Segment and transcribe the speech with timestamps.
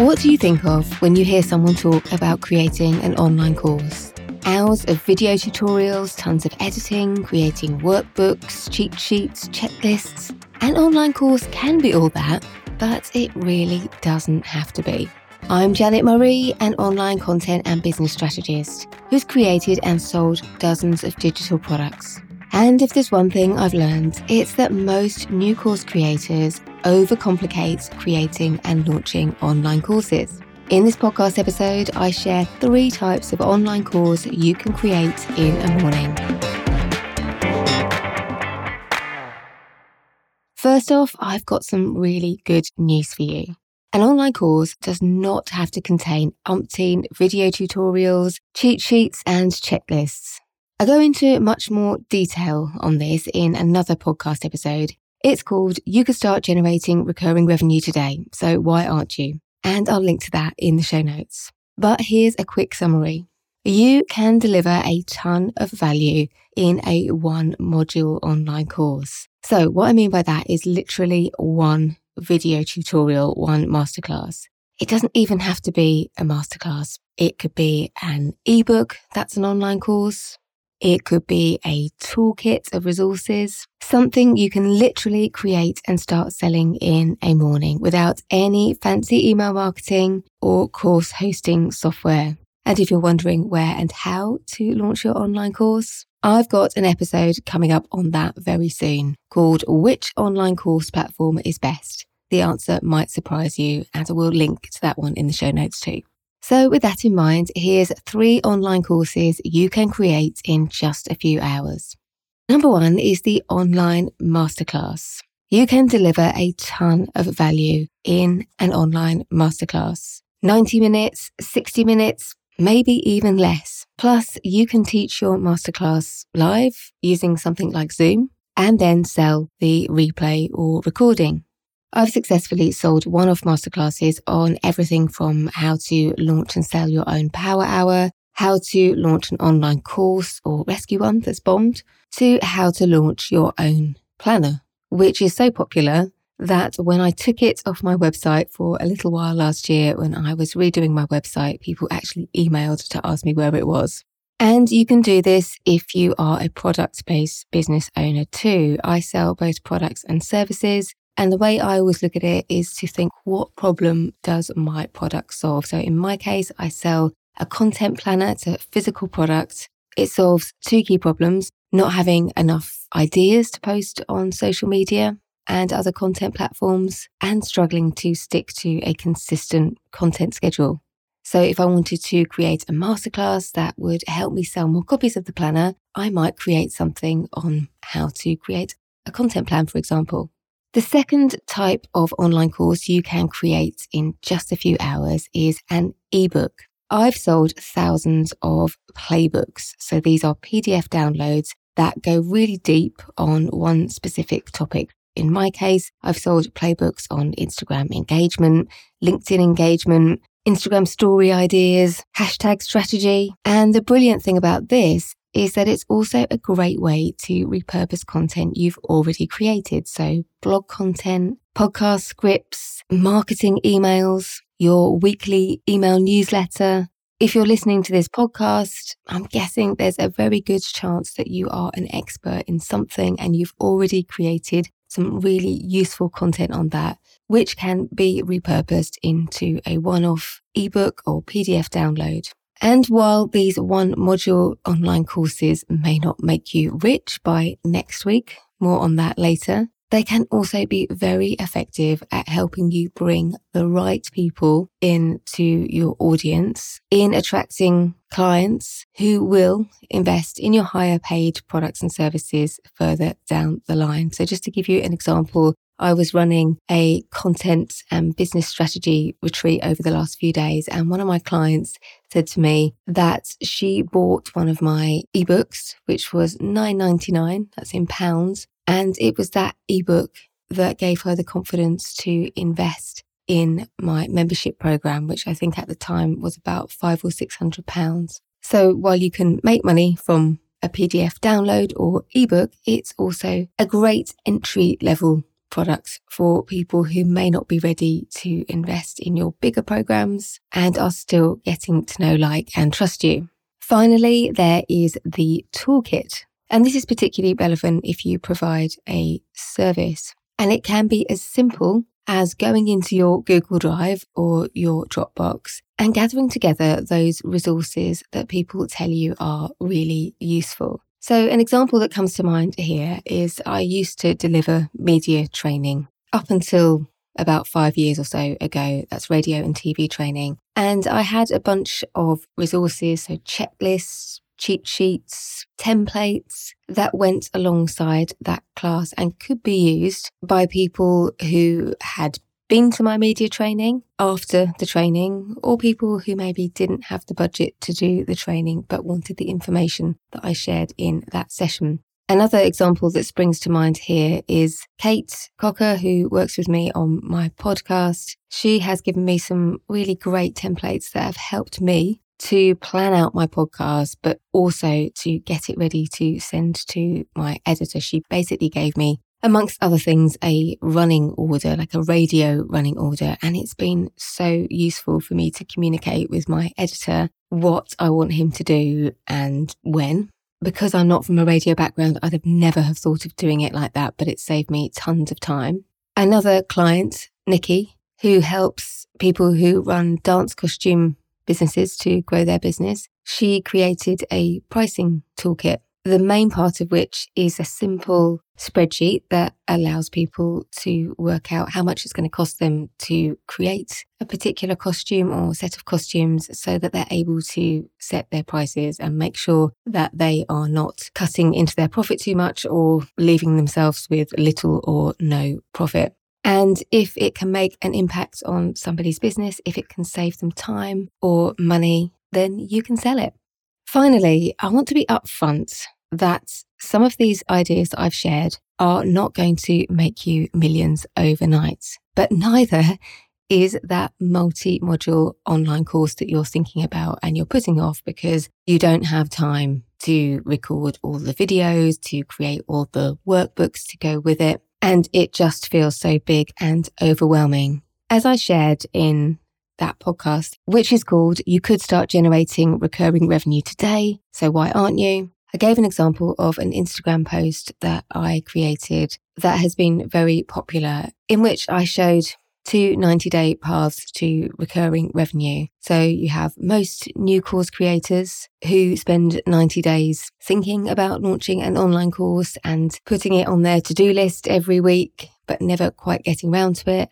[0.00, 4.14] What do you think of when you hear someone talk about creating an online course?
[4.46, 10.34] Hours of video tutorials, tons of editing, creating workbooks, cheat sheets, checklists.
[10.62, 12.46] An online course can be all that,
[12.78, 15.06] but it really doesn't have to be.
[15.50, 21.14] I'm Janet Murray, an online content and business strategist who's created and sold dozens of
[21.16, 22.22] digital products.
[22.52, 28.60] And if there's one thing I've learned, it's that most new course creators overcomplicate creating
[28.64, 30.40] and launching online courses.
[30.68, 35.56] In this podcast episode, I share three types of online course you can create in
[35.56, 36.14] a morning.
[40.56, 43.54] First off, I've got some really good news for you.
[43.92, 50.39] An online course does not have to contain umpteen video tutorials, cheat sheets, and checklists.
[50.80, 54.92] I go into much more detail on this in another podcast episode.
[55.22, 59.40] It's called You Could Start Generating Recurring Revenue Today, so why aren't you?
[59.62, 61.52] And I'll link to that in the show notes.
[61.76, 63.26] But here's a quick summary.
[63.62, 69.28] You can deliver a ton of value in a one module online course.
[69.42, 74.46] So, what I mean by that is literally one video tutorial, one masterclass.
[74.80, 76.98] It doesn't even have to be a masterclass.
[77.18, 80.38] It could be an ebook that's an online course.
[80.80, 86.76] It could be a toolkit of resources, something you can literally create and start selling
[86.76, 92.38] in a morning without any fancy email marketing or course hosting software.
[92.64, 96.86] And if you're wondering where and how to launch your online course, I've got an
[96.86, 102.06] episode coming up on that very soon called Which Online Course Platform is Best?
[102.30, 105.50] The answer might surprise you, and I will link to that one in the show
[105.50, 106.02] notes too.
[106.42, 111.14] So, with that in mind, here's three online courses you can create in just a
[111.14, 111.96] few hours.
[112.48, 115.22] Number one is the online masterclass.
[115.50, 120.22] You can deliver a ton of value in an online masterclass.
[120.42, 123.86] 90 minutes, 60 minutes, maybe even less.
[123.98, 129.86] Plus, you can teach your masterclass live using something like Zoom and then sell the
[129.90, 131.44] replay or recording.
[131.92, 137.08] I've successfully sold one off masterclasses on everything from how to launch and sell your
[137.08, 141.82] own power hour, how to launch an online course or rescue one that's bombed,
[142.16, 147.42] to how to launch your own planner, which is so popular that when I took
[147.42, 151.06] it off my website for a little while last year, when I was redoing my
[151.06, 154.04] website, people actually emailed to ask me where it was.
[154.38, 158.78] And you can do this if you are a product based business owner too.
[158.82, 160.94] I sell both products and services.
[161.16, 164.86] And the way I always look at it is to think, what problem does my
[164.86, 165.66] product solve?
[165.66, 168.28] So in my case, I sell a content planner.
[168.28, 169.68] It's a physical product.
[169.96, 175.72] It solves two key problems, not having enough ideas to post on social media and
[175.72, 180.80] other content platforms and struggling to stick to a consistent content schedule.
[181.24, 185.16] So if I wanted to create a masterclass that would help me sell more copies
[185.16, 188.74] of the planner, I might create something on how to create
[189.06, 190.30] a content plan, for example.
[190.72, 195.60] The second type of online course you can create in just a few hours is
[195.68, 196.62] an ebook.
[196.88, 199.74] I've sold thousands of playbooks.
[199.80, 204.90] So these are PDF downloads that go really deep on one specific topic.
[205.16, 208.68] In my case, I've sold playbooks on Instagram engagement,
[209.02, 213.34] LinkedIn engagement, Instagram story ideas, hashtag strategy.
[213.44, 218.04] And the brilliant thing about this is that it's also a great way to repurpose
[218.04, 219.86] content you've already created.
[219.86, 226.88] So blog content, podcast scripts, marketing emails, your weekly email newsletter.
[227.20, 231.48] If you're listening to this podcast, I'm guessing there's a very good chance that you
[231.50, 236.98] are an expert in something and you've already created some really useful content on that,
[237.26, 242.30] which can be repurposed into a one off ebook or PDF download.
[242.60, 248.36] And while these one module online courses may not make you rich by next week,
[248.58, 253.66] more on that later, they can also be very effective at helping you bring the
[253.66, 261.40] right people into your audience in attracting clients who will invest in your higher paid
[261.48, 264.12] products and services further down the line.
[264.12, 269.16] So just to give you an example, I was running a content and business strategy
[269.22, 270.68] retreat over the last few days.
[270.68, 271.78] And one of my clients
[272.12, 277.48] said to me that she bought one of my ebooks, which was $9.99.
[277.56, 278.46] That's in pounds.
[278.66, 280.14] And it was that ebook
[280.50, 285.68] that gave her the confidence to invest in my membership program, which I think at
[285.68, 288.20] the time was about five or six hundred pounds.
[288.42, 293.66] So while you can make money from a PDF download or ebook, it's also a
[293.66, 299.32] great entry level products for people who may not be ready to invest in your
[299.40, 303.28] bigger programs and are still getting to know, like, and trust you.
[303.60, 306.24] Finally, there is the toolkit.
[306.48, 310.14] And this is particularly relevant if you provide a service.
[310.38, 315.62] And it can be as simple as going into your Google Drive or your Dropbox
[315.78, 320.82] and gathering together those resources that people tell you are really useful.
[321.00, 325.88] So, an example that comes to mind here is I used to deliver media training
[326.12, 326.86] up until
[327.18, 328.84] about five years or so ago.
[328.90, 330.38] That's radio and TV training.
[330.56, 338.12] And I had a bunch of resources, so checklists, cheat sheets, templates that went alongside
[338.20, 342.18] that class and could be used by people who had
[342.50, 347.14] been to my media training after the training, or people who maybe didn't have the
[347.14, 351.78] budget to do the training but wanted the information that I shared in that session.
[352.08, 356.98] Another example that springs to mind here is Kate Cocker, who works with me on
[357.04, 358.16] my podcast.
[358.30, 363.14] She has given me some really great templates that have helped me to plan out
[363.14, 367.78] my podcast, but also to get it ready to send to my editor.
[367.78, 373.16] She basically gave me amongst other things, a running order, like a radio running order.
[373.22, 378.12] And it's been so useful for me to communicate with my editor what I want
[378.12, 380.10] him to do and when.
[380.42, 383.52] Because I'm not from a radio background, I'd have never have thought of doing it
[383.52, 385.64] like that, but it saved me tons of time.
[385.96, 390.96] Another client, Nikki, who helps people who run dance costume
[391.26, 397.08] businesses to grow their business, she created a pricing toolkit the main part of which
[397.16, 402.14] is a simple spreadsheet that allows people to work out how much it's going to
[402.14, 407.20] cost them to create a particular costume or set of costumes so that they're able
[407.20, 412.00] to set their prices and make sure that they are not cutting into their profit
[412.00, 415.94] too much or leaving themselves with little or no profit.
[416.24, 420.32] And if it can make an impact on somebody's business, if it can save them
[420.32, 423.14] time or money, then you can sell it.
[423.70, 425.62] Finally, I want to be upfront
[425.92, 430.88] that some of these ideas that I've shared are not going to make you millions
[430.96, 432.64] overnight, but neither
[433.28, 438.28] is that multi module online course that you're thinking about and you're putting off because
[438.44, 443.78] you don't have time to record all the videos, to create all the workbooks to
[443.78, 444.42] go with it.
[444.60, 447.62] And it just feels so big and overwhelming.
[447.88, 449.20] As I shared in
[449.60, 454.00] that podcast, which is called You Could Start Generating Recurring Revenue Today.
[454.12, 455.12] So why aren't you?
[455.32, 460.24] I gave an example of an Instagram post that I created that has been very
[460.26, 462.06] popular, in which I showed
[462.44, 465.46] two 90 day paths to recurring revenue.
[465.60, 471.56] So you have most new course creators who spend 90 days thinking about launching an
[471.56, 476.02] online course and putting it on their to do list every week, but never quite
[476.02, 476.90] getting around to it.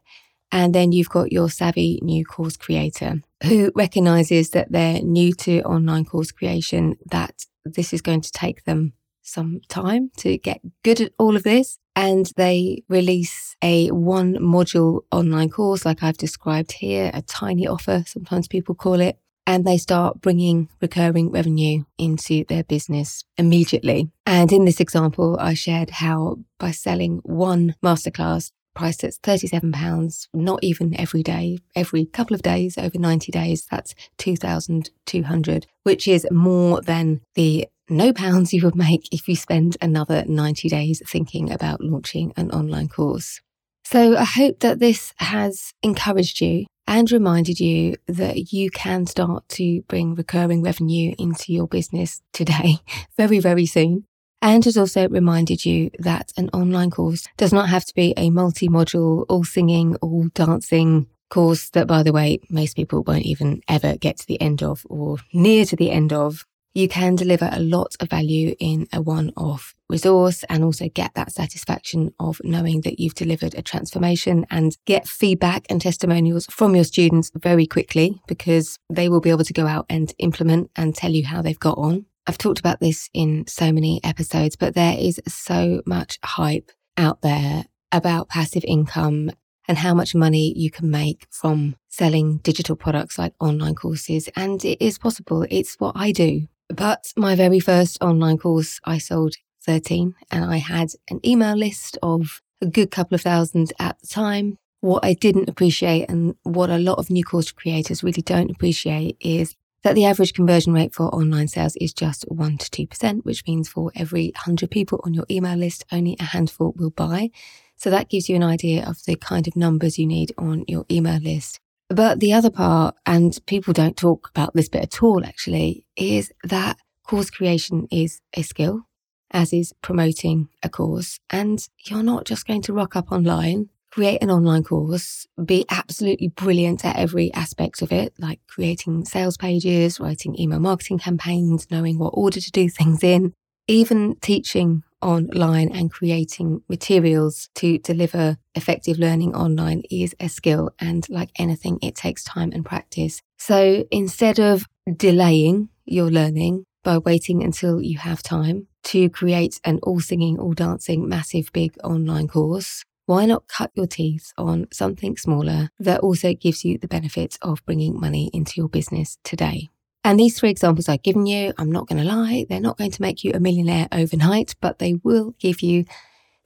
[0.50, 5.62] And then you've got your savvy new course creator who recognizes that they're new to
[5.62, 11.00] online course creation, that this is going to take them some time to get good
[11.00, 11.78] at all of this.
[11.94, 18.04] And they release a one module online course, like I've described here, a tiny offer,
[18.06, 19.18] sometimes people call it.
[19.46, 24.10] And they start bringing recurring revenue into their business immediately.
[24.26, 30.60] And in this example, I shared how by selling one masterclass, priced at £37, not
[30.62, 36.80] even every day, every couple of days, over 90 days, that's 2,200, which is more
[36.80, 41.80] than the no pounds you would make if you spend another 90 days thinking about
[41.80, 43.40] launching an online course.
[43.84, 49.48] So I hope that this has encouraged you and reminded you that you can start
[49.48, 52.76] to bring recurring revenue into your business today,
[53.16, 54.04] very, very soon
[54.40, 58.30] and has also reminded you that an online course does not have to be a
[58.30, 63.60] multi module, all singing, all dancing course that, by the way, most people won't even
[63.68, 66.46] ever get to the end of or near to the end of.
[66.74, 71.12] You can deliver a lot of value in a one off resource and also get
[71.14, 76.76] that satisfaction of knowing that you've delivered a transformation and get feedback and testimonials from
[76.76, 80.94] your students very quickly because they will be able to go out and implement and
[80.94, 82.04] tell you how they've got on.
[82.28, 87.22] I've talked about this in so many episodes, but there is so much hype out
[87.22, 89.30] there about passive income
[89.66, 94.28] and how much money you can make from selling digital products like online courses.
[94.36, 95.46] And it is possible.
[95.50, 96.48] It's what I do.
[96.68, 101.96] But my very first online course, I sold 13 and I had an email list
[102.02, 104.58] of a good couple of thousand at the time.
[104.82, 109.16] What I didn't appreciate and what a lot of new course creators really don't appreciate
[109.18, 113.44] is that the average conversion rate for online sales is just 1% to 2%, which
[113.46, 117.30] means for every 100 people on your email list, only a handful will buy.
[117.76, 120.84] So that gives you an idea of the kind of numbers you need on your
[120.90, 121.60] email list.
[121.88, 126.32] But the other part, and people don't talk about this bit at all actually, is
[126.44, 128.82] that course creation is a skill,
[129.30, 131.20] as is promoting a course.
[131.30, 136.28] And you're not just going to rock up online, create an online course, be absolutely
[136.28, 141.98] brilliant at every aspect of it, like creating sales pages, writing email marketing campaigns, knowing
[141.98, 143.32] what order to do things in,
[143.66, 150.70] even teaching online and creating materials to deliver effective learning online is a skill.
[150.80, 153.20] And like anything, it takes time and practice.
[153.38, 154.64] So instead of
[154.96, 160.52] delaying your learning by waiting until you have time to create an all singing, all
[160.52, 166.34] dancing, massive, big online course, why not cut your teeth on something smaller that also
[166.34, 169.70] gives you the benefits of bringing money into your business today?
[170.04, 172.90] And these three examples I've given you, I'm not going to lie, they're not going
[172.90, 175.86] to make you a millionaire overnight, but they will give you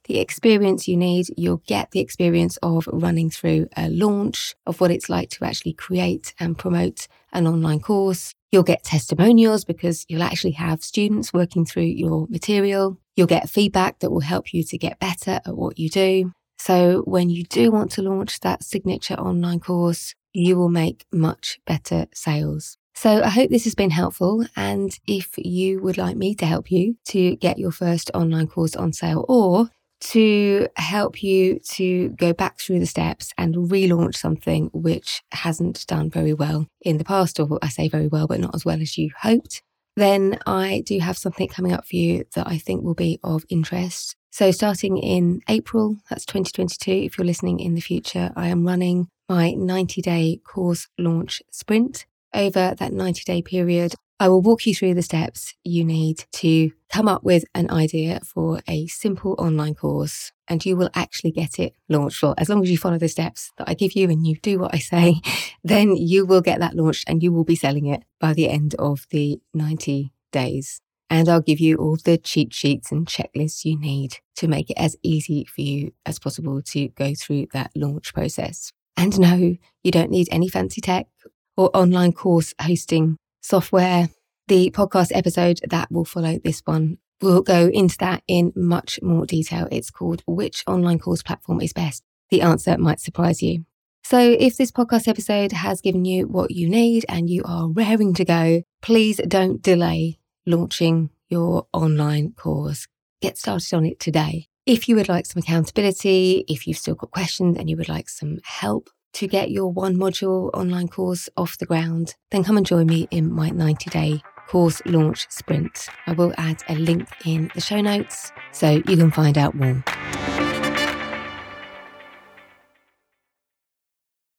[0.05, 1.27] the experience you need.
[1.37, 5.73] You'll get the experience of running through a launch, of what it's like to actually
[5.73, 8.35] create and promote an online course.
[8.53, 12.99] You'll get testimonials because you'll actually have students working through your material.
[13.17, 16.31] You'll get feedback that will help you to get better at what you do.
[16.65, 21.59] So when you do want to launch that signature online course, you will make much
[21.67, 22.77] better sales.
[22.95, 24.47] So I hope this has been helpful.
[24.55, 28.77] And if you would like me to help you to get your first online course
[28.77, 29.71] on sale or
[30.13, 36.11] to help you to go back through the steps and relaunch something which hasn't done
[36.11, 38.97] very well in the past, or I say very well, but not as well as
[38.97, 39.65] you hoped,
[39.97, 43.45] then I do have something coming up for you that I think will be of
[43.49, 44.15] interest.
[44.33, 49.09] So, starting in April, that's 2022, if you're listening in the future, I am running
[49.29, 52.07] my 90 day course launch sprint.
[52.33, 56.71] Over that 90 day period, I will walk you through the steps you need to
[56.91, 61.59] come up with an idea for a simple online course and you will actually get
[61.59, 64.27] it launched for as long as you follow the steps that I give you and
[64.27, 65.17] you do what I say,
[65.63, 68.77] then you will get that launched and you will be selling it by the end
[68.79, 70.81] of the 90 days.
[71.13, 74.79] And I'll give you all the cheat sheets and checklists you need to make it
[74.79, 78.73] as easy for you as possible to go through that launch process.
[78.97, 81.09] And no, you don't need any fancy tech
[81.55, 84.09] or online course hosting software.
[84.49, 89.27] The podcast episode that will follow this one will go into that in much more
[89.27, 89.69] detail.
[89.71, 92.03] It's called Which Online Course Platform is Best?
[92.31, 93.67] The answer might surprise you.
[94.03, 98.15] So, if this podcast episode has given you what you need and you are raring
[98.15, 102.87] to go, please don't delay launching your online course.
[103.21, 104.47] Get started on it today.
[104.67, 108.09] If you would like some accountability, if you've still got questions and you would like
[108.09, 112.67] some help to get your one module online course off the ground, then come and
[112.67, 115.89] join me in my 90 day course launch sprint.
[116.07, 119.83] I will add a link in the show notes so you can find out more.